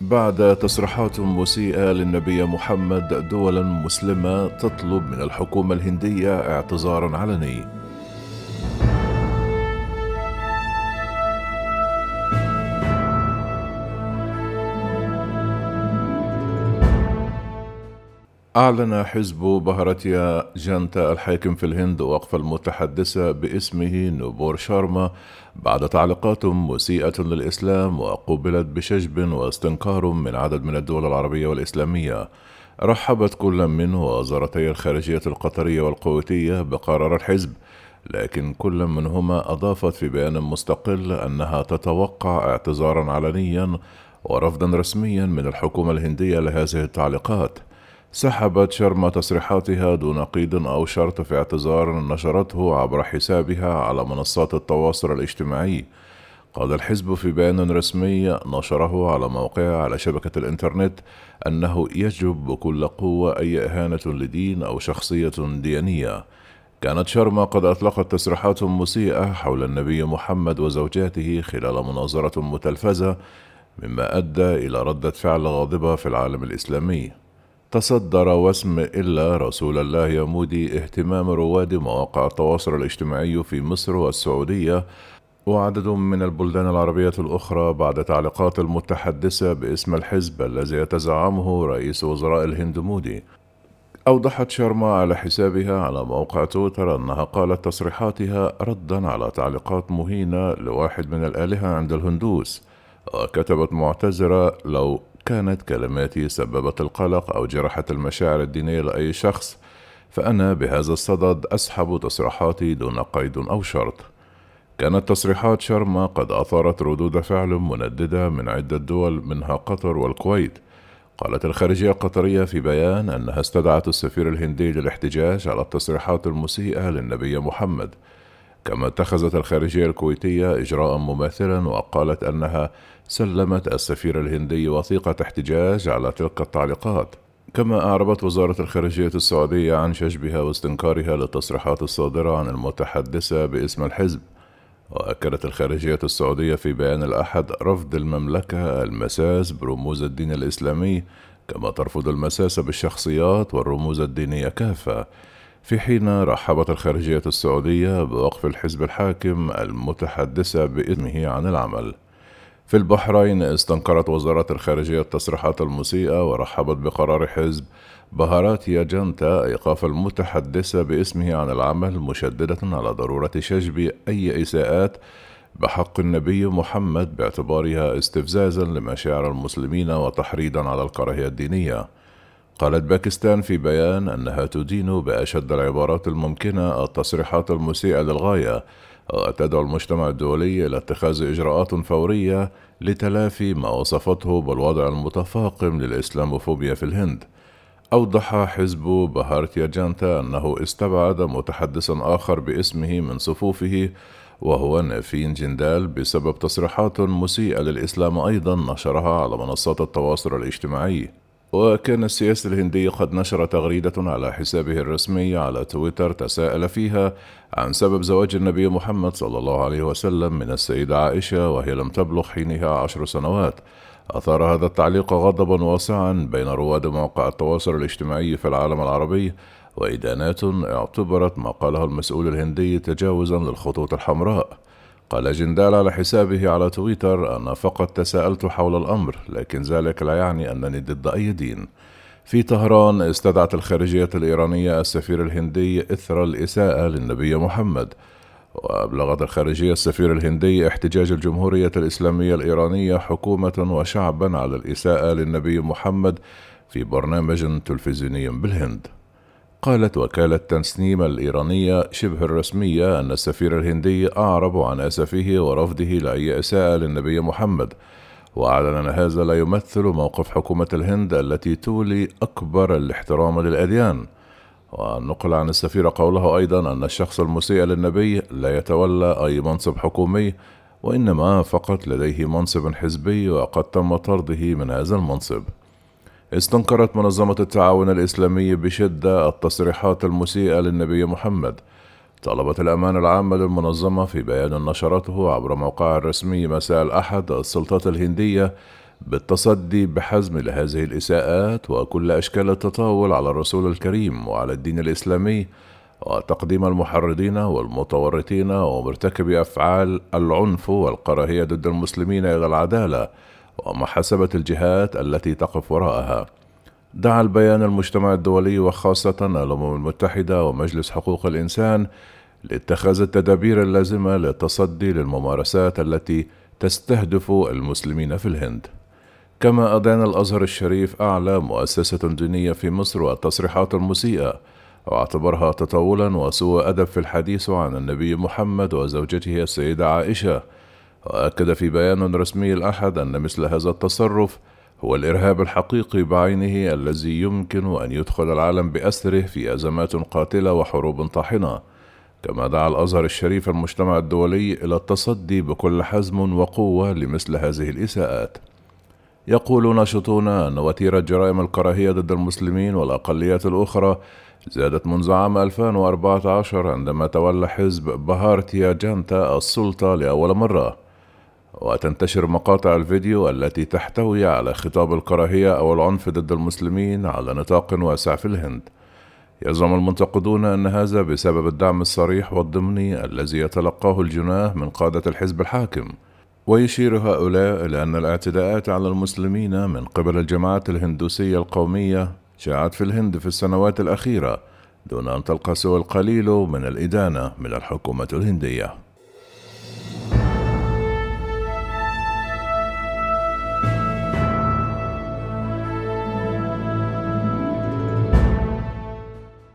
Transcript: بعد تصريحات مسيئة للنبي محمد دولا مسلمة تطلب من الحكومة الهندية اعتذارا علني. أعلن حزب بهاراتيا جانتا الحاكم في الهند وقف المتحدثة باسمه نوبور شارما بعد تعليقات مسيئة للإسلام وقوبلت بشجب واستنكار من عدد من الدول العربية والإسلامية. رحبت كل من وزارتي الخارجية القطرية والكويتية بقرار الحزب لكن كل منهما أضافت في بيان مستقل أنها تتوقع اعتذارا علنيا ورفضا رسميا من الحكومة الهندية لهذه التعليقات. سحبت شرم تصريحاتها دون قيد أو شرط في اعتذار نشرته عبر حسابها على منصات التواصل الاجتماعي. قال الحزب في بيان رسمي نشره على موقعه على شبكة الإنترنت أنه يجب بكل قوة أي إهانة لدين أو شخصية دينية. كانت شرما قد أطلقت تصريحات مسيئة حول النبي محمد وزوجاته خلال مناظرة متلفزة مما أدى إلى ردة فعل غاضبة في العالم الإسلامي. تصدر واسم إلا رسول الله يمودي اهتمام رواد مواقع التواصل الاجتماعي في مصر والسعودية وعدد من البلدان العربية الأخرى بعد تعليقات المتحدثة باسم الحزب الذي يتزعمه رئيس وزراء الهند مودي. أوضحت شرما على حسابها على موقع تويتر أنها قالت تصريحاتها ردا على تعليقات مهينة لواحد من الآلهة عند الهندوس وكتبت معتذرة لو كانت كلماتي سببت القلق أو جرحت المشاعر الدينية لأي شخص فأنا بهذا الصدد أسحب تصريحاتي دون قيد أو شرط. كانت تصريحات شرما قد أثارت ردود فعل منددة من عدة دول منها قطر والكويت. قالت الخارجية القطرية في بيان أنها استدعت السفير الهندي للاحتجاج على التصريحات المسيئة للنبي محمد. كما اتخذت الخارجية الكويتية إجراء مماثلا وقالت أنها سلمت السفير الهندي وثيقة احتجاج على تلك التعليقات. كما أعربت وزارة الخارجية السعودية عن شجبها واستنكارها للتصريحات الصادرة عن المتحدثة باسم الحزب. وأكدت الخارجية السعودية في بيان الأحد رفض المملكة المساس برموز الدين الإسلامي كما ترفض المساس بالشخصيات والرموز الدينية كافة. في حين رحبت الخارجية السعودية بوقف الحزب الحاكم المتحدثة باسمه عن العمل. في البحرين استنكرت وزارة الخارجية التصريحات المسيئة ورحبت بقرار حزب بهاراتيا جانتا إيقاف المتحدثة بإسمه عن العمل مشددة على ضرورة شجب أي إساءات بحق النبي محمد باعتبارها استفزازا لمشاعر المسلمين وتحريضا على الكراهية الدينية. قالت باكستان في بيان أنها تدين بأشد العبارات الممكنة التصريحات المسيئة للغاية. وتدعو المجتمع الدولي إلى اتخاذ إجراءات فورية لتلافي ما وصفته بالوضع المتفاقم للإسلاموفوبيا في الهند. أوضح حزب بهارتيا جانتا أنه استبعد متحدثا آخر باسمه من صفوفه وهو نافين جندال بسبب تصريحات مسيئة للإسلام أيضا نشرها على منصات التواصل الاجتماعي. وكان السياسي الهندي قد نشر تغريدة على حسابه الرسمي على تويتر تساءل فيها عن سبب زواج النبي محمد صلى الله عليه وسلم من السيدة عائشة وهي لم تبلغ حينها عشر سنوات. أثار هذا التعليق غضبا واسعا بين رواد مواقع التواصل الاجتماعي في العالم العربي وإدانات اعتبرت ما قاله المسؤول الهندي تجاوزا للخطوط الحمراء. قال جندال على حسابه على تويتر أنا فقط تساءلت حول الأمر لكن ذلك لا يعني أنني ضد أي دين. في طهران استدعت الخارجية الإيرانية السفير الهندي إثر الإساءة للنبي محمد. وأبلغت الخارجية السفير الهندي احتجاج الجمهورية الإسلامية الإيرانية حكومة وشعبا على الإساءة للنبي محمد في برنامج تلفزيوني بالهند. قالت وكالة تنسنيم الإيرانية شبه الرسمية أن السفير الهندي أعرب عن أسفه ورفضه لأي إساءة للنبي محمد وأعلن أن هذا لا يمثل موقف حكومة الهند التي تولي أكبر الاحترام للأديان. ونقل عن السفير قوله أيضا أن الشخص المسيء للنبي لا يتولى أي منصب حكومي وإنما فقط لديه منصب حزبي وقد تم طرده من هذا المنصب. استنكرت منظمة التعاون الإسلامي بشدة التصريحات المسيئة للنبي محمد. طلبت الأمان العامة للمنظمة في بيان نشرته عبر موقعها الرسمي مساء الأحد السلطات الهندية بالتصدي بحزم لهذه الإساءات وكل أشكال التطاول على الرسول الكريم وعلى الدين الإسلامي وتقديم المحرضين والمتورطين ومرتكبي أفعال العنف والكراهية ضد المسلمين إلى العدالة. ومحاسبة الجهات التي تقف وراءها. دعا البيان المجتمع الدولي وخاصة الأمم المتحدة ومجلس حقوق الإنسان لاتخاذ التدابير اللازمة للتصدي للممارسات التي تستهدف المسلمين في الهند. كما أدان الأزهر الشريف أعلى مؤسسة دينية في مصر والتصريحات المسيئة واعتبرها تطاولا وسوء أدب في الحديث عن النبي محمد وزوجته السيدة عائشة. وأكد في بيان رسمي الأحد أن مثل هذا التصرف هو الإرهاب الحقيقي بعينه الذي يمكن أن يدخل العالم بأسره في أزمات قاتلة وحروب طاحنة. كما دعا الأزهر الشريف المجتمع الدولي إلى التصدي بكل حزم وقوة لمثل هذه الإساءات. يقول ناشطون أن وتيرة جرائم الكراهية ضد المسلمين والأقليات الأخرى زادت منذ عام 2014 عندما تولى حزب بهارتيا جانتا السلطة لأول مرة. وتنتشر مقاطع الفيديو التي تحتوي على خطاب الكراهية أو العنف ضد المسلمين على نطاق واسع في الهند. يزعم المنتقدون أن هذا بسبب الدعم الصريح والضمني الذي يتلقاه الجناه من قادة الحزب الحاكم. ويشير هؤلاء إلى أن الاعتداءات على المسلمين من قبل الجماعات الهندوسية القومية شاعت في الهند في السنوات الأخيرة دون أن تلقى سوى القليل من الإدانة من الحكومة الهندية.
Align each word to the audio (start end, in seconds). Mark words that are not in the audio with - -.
بعد 0.00 0.56
تصريحات 0.56 1.20
مسيئة 1.20 1.92
للنبي 1.92 2.44
محمد 2.44 3.28
دولا 3.28 3.62
مسلمة 3.62 4.46
تطلب 4.46 5.02
من 5.10 5.22
الحكومة 5.22 5.74
الهندية 5.74 6.40
اعتذارا 6.40 7.16
علني. 7.16 7.77
أعلن 18.58 19.04
حزب 19.04 19.38
بهاراتيا 19.38 20.44
جانتا 20.56 21.12
الحاكم 21.12 21.54
في 21.54 21.66
الهند 21.66 22.00
وقف 22.00 22.34
المتحدثة 22.34 23.32
باسمه 23.32 24.08
نوبور 24.08 24.56
شارما 24.56 25.10
بعد 25.56 25.88
تعليقات 25.88 26.44
مسيئة 26.44 27.12
للإسلام 27.18 28.00
وقوبلت 28.00 28.66
بشجب 28.66 29.32
واستنكار 29.32 30.06
من 30.06 30.34
عدد 30.34 30.62
من 30.62 30.76
الدول 30.76 31.06
العربية 31.06 31.46
والإسلامية. 31.46 32.28
رحبت 32.82 33.34
كل 33.34 33.66
من 33.66 33.94
وزارتي 33.94 34.70
الخارجية 34.70 35.22
القطرية 35.26 35.82
والكويتية 35.82 36.62
بقرار 36.62 37.16
الحزب 37.16 37.52
لكن 38.14 38.54
كل 38.54 38.86
منهما 38.86 39.52
أضافت 39.52 39.94
في 39.94 40.08
بيان 40.08 40.40
مستقل 40.40 41.12
أنها 41.12 41.62
تتوقع 41.62 42.50
اعتذارا 42.50 43.12
علنيا 43.12 43.78
ورفضا 44.24 44.76
رسميا 44.76 45.26
من 45.26 45.46
الحكومة 45.46 45.90
الهندية 45.90 46.38
لهذه 46.38 46.84
التعليقات. 46.84 47.58
سحبت 48.12 48.72
شرم 48.72 49.08
تصريحاتها 49.08 49.94
دون 49.94 50.24
قيد 50.24 50.54
أو 50.54 50.86
شرط 50.86 51.20
في 51.20 51.36
اعتذار 51.36 52.00
نشرته 52.00 52.76
عبر 52.76 53.02
حسابها 53.02 53.74
على 53.74 54.04
منصات 54.04 54.54
التواصل 54.54 55.12
الاجتماعي. 55.12 55.84
قال 56.54 56.72
الحزب 56.72 57.14
في 57.14 57.32
بيان 57.32 57.70
رسمي 57.70 58.38
نشره 58.46 59.10
على 59.10 59.28
موقعه 59.28 59.76
على 59.76 59.98
شبكة 59.98 60.38
الإنترنت 60.38 61.00
أنه 61.46 61.88
يجب 61.94 62.44
بكل 62.46 62.86
قوة 62.86 63.38
أي 63.38 63.64
إهانة 63.64 64.00
لدين 64.06 64.62
أو 64.62 64.78
شخصية 64.78 65.32
دينية. 65.38 66.24
كانت 66.80 67.08
شرما 67.08 67.44
قد 67.44 67.64
أطلقت 67.64 68.12
تصريحات 68.12 68.62
مسيئة 68.62 69.32
حول 69.32 69.64
النبي 69.64 70.04
محمد 70.04 70.60
وزوجاته 70.60 71.40
خلال 71.40 71.74
مناظرة 71.74 72.40
متلفزة 72.40 73.16
مما 73.82 74.18
أدى 74.18 74.54
إلى 74.54 74.82
ردة 74.82 75.10
فعل 75.10 75.46
غاضبة 75.46 75.96
في 75.96 76.06
العالم 76.06 76.42
الإسلامي. 76.42 77.27
تصدر 77.70 78.28
واسم 78.28 78.78
إلا 78.78 79.36
رسول 79.36 79.78
الله 79.78 80.08
يمودي 80.08 80.78
اهتمام 80.78 81.30
رواد 81.30 81.74
مواقع 81.74 82.26
التواصل 82.26 82.74
الاجتماعي 82.74 83.42
في 83.42 83.60
مصر 83.60 83.96
والسعودية 83.96 84.84
وعدد 85.46 85.88
من 85.88 86.22
البلدان 86.22 86.70
العربية 86.70 87.12
الأخرى 87.18 87.72
بعد 87.72 88.04
تعليقات 88.04 88.58
المتحدثة 88.58 89.52
باسم 89.52 89.94
الحزب 89.94 90.42
الذي 90.42 90.76
يتزعمه 90.76 91.66
رئيس 91.66 92.04
وزراء 92.04 92.44
الهند 92.44 92.78
مودي. 92.78 93.24
أوضحت 94.08 94.50
شرما 94.50 94.94
على 94.94 95.16
حسابها 95.16 95.80
على 95.80 96.04
موقع 96.04 96.44
تويتر 96.44 96.96
أنها 96.96 97.24
قالت 97.24 97.64
تصريحاتها 97.64 98.52
ردا 98.60 99.08
على 99.08 99.30
تعليقات 99.30 99.90
مهينة 99.90 100.52
لواحد 100.52 101.10
من 101.10 101.24
الآلهة 101.24 101.66
عند 101.66 101.92
الهندوس 101.92 102.62
وكتبت 103.14 103.72
معتذرة 103.72 104.58
لو 104.64 105.00
كانت 105.28 105.62
كلماتي 105.62 106.28
سببت 106.28 106.80
القلق 106.80 107.36
أو 107.36 107.46
جرحت 107.46 107.90
المشاعر 107.90 108.42
الدينية 108.42 108.80
لأي 108.80 109.12
شخص 109.12 109.58
فأنا 110.10 110.52
بهذا 110.52 110.92
الصدد 110.92 111.46
أسحب 111.46 112.00
تصريحاتي 112.02 112.74
دون 112.74 112.98
قيد 112.98 113.38
أو 113.38 113.62
شرط. 113.62 113.94
كانت 114.78 115.08
تصريحات 115.08 115.60
شرما 115.60 116.06
قد 116.06 116.32
أثارت 116.32 116.82
ردود 116.82 117.20
فعل 117.20 117.48
منددة 117.48 118.28
من 118.28 118.48
عدة 118.48 118.76
دول 118.76 119.22
منها 119.26 119.56
قطر 119.56 119.98
والكويت. 119.98 120.58
قالت 121.18 121.44
الخارجية 121.44 121.90
القطرية 121.90 122.44
في 122.44 122.60
بيان 122.60 123.10
أنها 123.10 123.40
استدعت 123.40 123.88
السفير 123.88 124.28
الهندي 124.28 124.72
للاحتجاج 124.72 125.48
على 125.48 125.60
التصريحات 125.60 126.26
المسيئة 126.26 126.90
للنبي 126.90 127.38
محمد. 127.38 127.94
كما 128.68 128.86
اتخذت 128.86 129.34
الخارجية 129.34 129.86
الكويتية 129.86 130.58
إجراء 130.58 130.96
مماثلا 130.96 131.68
وقالت 131.68 132.24
أنها 132.24 132.70
سلمت 133.08 133.68
السفير 133.74 134.20
الهندي 134.20 134.68
وثيقة 134.68 135.16
احتجاج 135.22 135.88
على 135.88 136.12
تلك 136.12 136.40
التعليقات. 136.40 137.14
كما 137.54 137.84
أعربت 137.84 138.24
وزارة 138.24 138.62
الخارجية 138.62 139.10
السعودية 139.14 139.76
عن 139.76 139.94
شجبها 139.94 140.40
واستنكارها 140.40 141.16
للتصريحات 141.16 141.82
الصادرة 141.82 142.36
عن 142.36 142.48
المتحدثة 142.48 143.46
باسم 143.46 143.84
الحزب. 143.84 144.20
وأكدت 144.90 145.44
الخارجية 145.44 145.98
السعودية 146.04 146.54
في 146.54 146.72
بيان 146.72 147.02
الأحد 147.02 147.52
رفض 147.62 147.94
المملكة 147.94 148.82
المساس 148.82 149.52
برموز 149.52 150.02
الدين 150.02 150.32
الإسلامي 150.32 151.02
كما 151.48 151.70
ترفض 151.70 152.08
المساس 152.08 152.60
بالشخصيات 152.60 153.54
والرموز 153.54 154.00
الدينية 154.00 154.48
كافة. 154.48 155.06
في 155.68 155.80
حين 155.80 156.22
رحبت 156.22 156.70
الخارجية 156.70 157.22
السعودية 157.26 158.02
بوقف 158.02 158.46
الحزب 158.46 158.82
الحاكم 158.82 159.50
المتحدثة 159.50 160.66
باسمه 160.66 161.26
عن 161.26 161.46
العمل. 161.46 161.94
في 162.66 162.76
البحرين 162.76 163.42
استنكرت 163.42 164.08
وزارة 164.08 164.46
الخارجية 164.50 165.00
التصريحات 165.00 165.60
المسيئة 165.60 166.30
ورحبت 166.30 166.76
بقرار 166.76 167.26
حزب 167.26 167.64
بهاراتيا 168.12 168.82
جانتا 168.82 169.44
إيقاف 169.44 169.84
المتحدثة 169.84 170.82
بإسمه 170.82 171.34
عن 171.34 171.50
العمل 171.50 171.98
مشددة 171.98 172.76
على 172.76 172.90
ضرورة 172.90 173.30
شجب 173.38 173.90
أي 174.08 174.42
إساءات 174.42 174.96
بحق 175.56 176.00
النبي 176.00 176.46
محمد 176.46 177.16
باعتبارها 177.16 177.98
استفزازا 177.98 178.64
لمشاعر 178.64 179.30
المسلمين 179.30 179.90
وتحريضا 179.90 180.68
على 180.68 180.82
الكراهية 180.82 181.26
الدينية. 181.26 181.97
قالت 182.58 182.84
باكستان 182.84 183.40
في 183.40 183.56
بيان 183.56 184.08
أنها 184.08 184.46
تدين 184.46 185.00
بأشد 185.00 185.52
العبارات 185.52 186.08
الممكنة 186.08 186.84
التصريحات 186.84 187.50
المسيئة 187.50 188.00
للغاية. 188.00 188.64
وتدعو 189.14 189.60
المجتمع 189.60 190.08
الدولي 190.08 190.66
إلى 190.66 190.76
اتخاذ 190.76 191.22
إجراءات 191.22 191.74
فورية 191.74 192.52
لتلافي 192.80 193.54
ما 193.54 193.68
وصفته 193.68 194.40
بالوضع 194.40 194.88
المتفاقم 194.88 195.80
للإسلاموفوبيا 195.80 196.74
في 196.74 196.82
الهند. 196.82 197.24
أوضح 197.92 198.34
حزب 198.34 198.82
بهارتيا 199.14 199.66
جانتا 199.66 200.20
أنه 200.20 200.54
استبعد 200.62 201.20
متحدثا 201.20 201.98
آخر 202.02 202.40
باسمه 202.40 203.00
من 203.00 203.18
صفوفه 203.18 203.90
وهو 204.40 204.80
نافين 204.80 205.34
جندال 205.34 205.86
بسبب 205.86 206.38
تصريحات 206.38 207.00
مسيئة 207.00 207.60
للإسلام 207.60 208.18
أيضا 208.18 208.72
نشرها 208.72 209.22
على 209.22 209.36
منصات 209.36 209.80
التواصل 209.80 210.36
الاجتماعي. 210.36 211.10
وكان 211.52 212.04
السياسي 212.04 212.48
الهندي 212.48 212.88
قد 212.88 213.12
نشر 213.12 213.46
تغريدة 213.46 213.92
على 213.96 214.32
حسابه 214.32 214.72
الرسمي 214.72 215.36
على 215.36 215.64
تويتر 215.64 216.12
تساءل 216.12 216.68
فيها 216.68 217.12
عن 217.54 217.72
سبب 217.72 218.02
زواج 218.02 218.36
النبي 218.36 218.68
محمد 218.68 219.16
صلى 219.16 219.38
الله 219.38 219.64
عليه 219.64 219.82
وسلم 219.82 220.38
من 220.38 220.50
السيدة 220.50 220.98
عائشة 220.98 221.50
وهي 221.50 221.74
لم 221.74 221.88
تبلغ 221.88 222.22
حينها 222.22 222.68
عشر 222.68 223.04
سنوات. 223.04 223.60
أثار 224.10 224.44
هذا 224.44 224.66
التعليق 224.66 225.12
غضبا 225.12 225.64
واسعا 225.64 226.12
بين 226.12 226.48
رواد 226.48 226.86
مواقع 226.86 227.28
التواصل 227.28 227.74
الاجتماعي 227.74 228.36
في 228.36 228.48
العالم 228.48 228.80
العربي 228.80 229.32
وإدانات 229.76 230.44
اعتبرت 230.44 231.38
ما 231.38 231.50
قاله 231.50 231.84
المسؤول 231.84 232.28
الهندي 232.28 232.78
تجاوزا 232.78 233.38
للخطوط 233.38 233.94
الحمراء. 233.94 234.58
قال 235.10 235.32
جندال 235.32 235.74
على 235.74 235.92
حسابه 235.92 236.50
على 236.50 236.70
تويتر 236.70 237.36
أنا 237.36 237.54
فقط 237.54 237.90
تساءلت 237.90 238.46
حول 238.46 238.76
الأمر 238.76 239.16
لكن 239.28 239.62
ذلك 239.62 240.02
لا 240.02 240.16
يعني 240.16 240.52
أنني 240.52 240.80
ضد 240.80 241.06
أي 241.06 241.32
دين. 241.32 241.68
في 242.24 242.42
طهران 242.42 243.02
استدعت 243.02 243.54
الخارجية 243.54 244.10
الإيرانية 244.14 244.80
السفير 244.80 245.22
الهندي 245.22 245.92
إثر 245.92 246.24
الإساءة 246.24 246.88
للنبي 246.88 247.36
محمد. 247.36 247.94
وأبلغت 248.54 249.22
الخارجية 249.22 249.72
السفير 249.72 250.12
الهندي 250.12 250.68
احتجاج 250.68 251.12
الجمهورية 251.12 251.72
الإسلامية 251.76 252.34
الإيرانية 252.34 252.96
حكومة 252.96 253.66
وشعبا 253.70 254.38
على 254.38 254.56
الإساءة 254.56 255.12
للنبي 255.12 255.60
محمد 255.60 256.18
في 256.68 256.84
برنامج 256.84 257.60
تلفزيوني 257.64 258.28
بالهند. 258.28 258.86
قالت 259.62 259.96
وكالة 259.96 260.36
تنسنيم 260.36 261.02
الإيرانية 261.02 261.88
شبه 261.92 262.24
الرسمية 262.24 263.00
أن 263.00 263.12
السفير 263.12 263.58
الهندي 263.58 264.16
أعرب 264.16 264.58
عن 264.58 264.80
أسفه 264.80 265.34
ورفضه 265.38 265.84
لأي 265.84 266.38
إساءة 266.38 266.76
للنبي 266.76 267.20
محمد 267.20 267.74
وأعلن 268.36 268.76
أن 268.76 268.86
هذا 268.86 269.24
لا 269.24 269.38
يمثل 269.38 269.82
موقف 269.82 270.30
حكومة 270.30 270.68
الهند 270.72 271.14
التي 271.14 271.56
تولي 271.56 272.08
أكبر 272.22 272.76
الاحترام 272.76 273.40
للأديان. 273.40 274.06
ونقل 274.72 275.34
عن 275.34 275.48
السفير 275.48 275.88
قوله 275.88 276.36
أيضا 276.36 276.72
أن 276.72 276.84
الشخص 276.84 277.20
المسيء 277.20 277.64
للنبي 277.64 278.22
لا 278.30 278.58
يتولى 278.58 279.26
أي 279.26 279.40
منصب 279.40 279.76
حكومي 279.76 280.34
وإنما 280.82 281.42
فقط 281.42 281.88
لديه 281.88 282.28
منصب 282.28 282.74
حزبي 282.74 283.30
وقد 283.30 283.64
تم 283.64 283.96
طرده 283.96 284.54
من 284.54 284.70
هذا 284.70 284.96
المنصب. 284.96 285.42
استنكرت 286.32 286.96
منظمة 286.96 287.36
التعاون 287.40 287.90
الإسلامي 287.90 288.54
بشدة 288.54 289.28
التصريحات 289.28 290.04
المسيئة 290.04 290.60
للنبي 290.60 291.04
محمد. 291.04 291.60
طلبت 292.22 292.60
الأمان 292.60 292.96
العامة 292.96 293.36
للمنظمة 293.36 294.04
في 294.04 294.22
بيان 294.22 294.64
نشرته 294.64 295.32
عبر 295.32 295.54
موقعها 295.54 295.98
الرسمي 295.98 296.46
مساء 296.46 296.82
الأحد 296.82 297.32
السلطات 297.32 297.86
الهندية 297.86 298.54
بالتصدي 299.06 299.86
بحزم 299.86 300.38
لهذه 300.38 300.84
الإساءات 300.84 301.70
وكل 301.70 302.10
أشكال 302.10 302.50
التطاول 302.50 303.12
على 303.12 303.30
الرسول 303.30 303.70
الكريم 303.70 304.28
وعلى 304.28 304.52
الدين 304.52 304.78
الإسلامي 304.78 305.46
وتقديم 306.06 306.64
المحرضين 306.64 307.36
والمتورطين 307.36 308.50
ومرتكبي 308.50 309.40
أفعال 309.40 310.00
العنف 310.14 310.70
والكراهية 310.70 311.44
ضد 311.44 311.66
المسلمين 311.66 312.24
إلى 312.24 312.46
العدالة. 312.46 313.08
ومحاسبة 313.66 314.28
الجهات 314.34 314.96
التي 314.96 315.34
تقف 315.34 315.72
وراءها. 315.72 316.26
دعا 316.94 317.20
البيان 317.20 317.62
المجتمع 317.62 318.14
الدولي 318.14 318.58
وخاصة 318.58 319.16
الأمم 319.20 319.74
المتحدة 319.74 320.44
ومجلس 320.44 320.90
حقوق 320.90 321.26
الإنسان 321.26 321.86
لاتخاذ 322.44 323.00
التدابير 323.00 323.62
اللازمة 323.62 324.16
للتصدي 324.16 324.92
للممارسات 324.92 325.80
التي 325.80 326.26
تستهدف 326.60 327.30
المسلمين 327.30 328.16
في 328.16 328.26
الهند. 328.26 328.66
كما 329.40 329.76
أدان 329.76 330.02
الأزهر 330.02 330.42
الشريف 330.42 331.02
أعلى 331.02 331.38
مؤسسة 331.38 332.08
دينية 332.08 332.52
في 332.52 332.70
مصر 332.70 333.02
والتصريحات 333.02 333.74
المسيئة 333.74 334.40
واعتبرها 334.86 335.52
تطاولا 335.52 336.16
وسوء 336.16 336.68
أدب 336.68 336.84
في 336.84 337.00
الحديث 337.00 337.50
عن 337.50 337.76
النبي 337.76 338.16
محمد 338.16 338.74
وزوجته 338.74 339.42
السيدة 339.42 339.90
عائشة. 339.90 340.42
وأكد 341.06 341.52
في 341.52 341.70
بيان 341.70 342.14
رسمي 342.14 342.52
الأحد 342.52 342.98
أن 342.98 343.20
مثل 343.22 343.44
هذا 343.44 343.70
التصرف 343.70 344.38
هو 344.84 344.94
الإرهاب 344.94 345.40
الحقيقي 345.40 346.02
بعينه 346.02 346.74
الذي 346.74 347.20
يمكن 347.20 347.82
أن 347.82 347.92
يدخل 347.92 348.32
العالم 348.32 348.70
بأسره 348.70 349.20
في 349.20 349.54
أزمات 349.54 349.96
قاتلة 349.96 350.52
وحروب 350.52 351.06
طاحنة. 351.06 351.60
كما 352.22 352.46
دعا 352.46 352.68
الأزهر 352.68 353.04
الشريف 353.04 353.48
المجتمع 353.48 353.98
الدولي 353.98 354.52
إلى 354.52 354.76
التصدي 354.76 355.42
بكل 355.42 355.82
حزم 355.82 356.38
وقوة 356.38 356.92
لمثل 356.92 357.36
هذه 357.36 357.70
الإساءات. 357.70 358.38
يقول 359.28 359.76
ناشطون 359.76 360.28
أن 360.28 360.58
وتيرة 360.58 361.00
جرائم 361.00 361.40
الكراهية 361.40 361.90
ضد 361.90 362.12
المسلمين 362.12 362.74
والأقليات 362.74 363.46
الأخرى 363.46 363.98
زادت 364.50 364.86
منذ 364.86 365.12
عام 365.12 365.38
2014 365.38 366.70
عندما 366.70 367.06
تولى 367.06 367.48
حزب 367.48 367.84
بهارتيا 367.84 368.72
جانتا 368.72 369.36
السلطة 369.36 369.94
لأول 369.94 370.36
مرة. 370.36 370.87
وتنتشر 371.54 372.26
مقاطع 372.26 372.76
الفيديو 372.76 373.28
التي 373.28 373.64
تحتوي 373.64 374.26
على 374.26 374.54
خطاب 374.54 374.94
الكراهية 374.94 375.58
أو 375.58 375.74
العنف 375.74 376.08
ضد 376.08 376.32
المسلمين 376.32 377.06
على 377.06 377.34
نطاق 377.34 377.74
واسع 377.82 378.16
في 378.16 378.24
الهند. 378.24 378.62
يزعم 379.46 379.74
المنتقدون 379.74 380.44
أن 380.44 380.66
هذا 380.66 381.02
بسبب 381.02 381.46
الدعم 381.46 381.80
الصريح 381.80 382.32
والضمني 382.32 383.04
الذي 383.04 383.38
يتلقاه 383.38 384.00
الجناه 384.00 384.52
من 384.54 384.68
قادة 384.68 385.02
الحزب 385.06 385.40
الحاكم. 385.40 385.88
ويشير 386.46 386.98
هؤلاء 386.98 387.64
إلى 387.64 387.82
أن 387.82 387.96
الاعتداءات 387.96 388.68
على 388.68 388.88
المسلمين 388.88 389.70
من 389.70 389.84
قبل 389.84 390.18
الجماعات 390.18 390.70
الهندوسية 390.70 391.38
القومية 391.38 392.12
شاعت 392.38 392.74
في 392.74 392.84
الهند 392.84 393.18
في 393.18 393.26
السنوات 393.26 393.80
الأخيرة 393.80 394.40
دون 394.86 395.08
أن 395.08 395.24
تلقى 395.24 395.54
سوى 395.54 395.78
القليل 395.78 396.26
من 396.26 396.64
الإدانة 396.64 397.32
من 397.38 397.52
الحكومة 397.52 398.08
الهندية. 398.12 398.87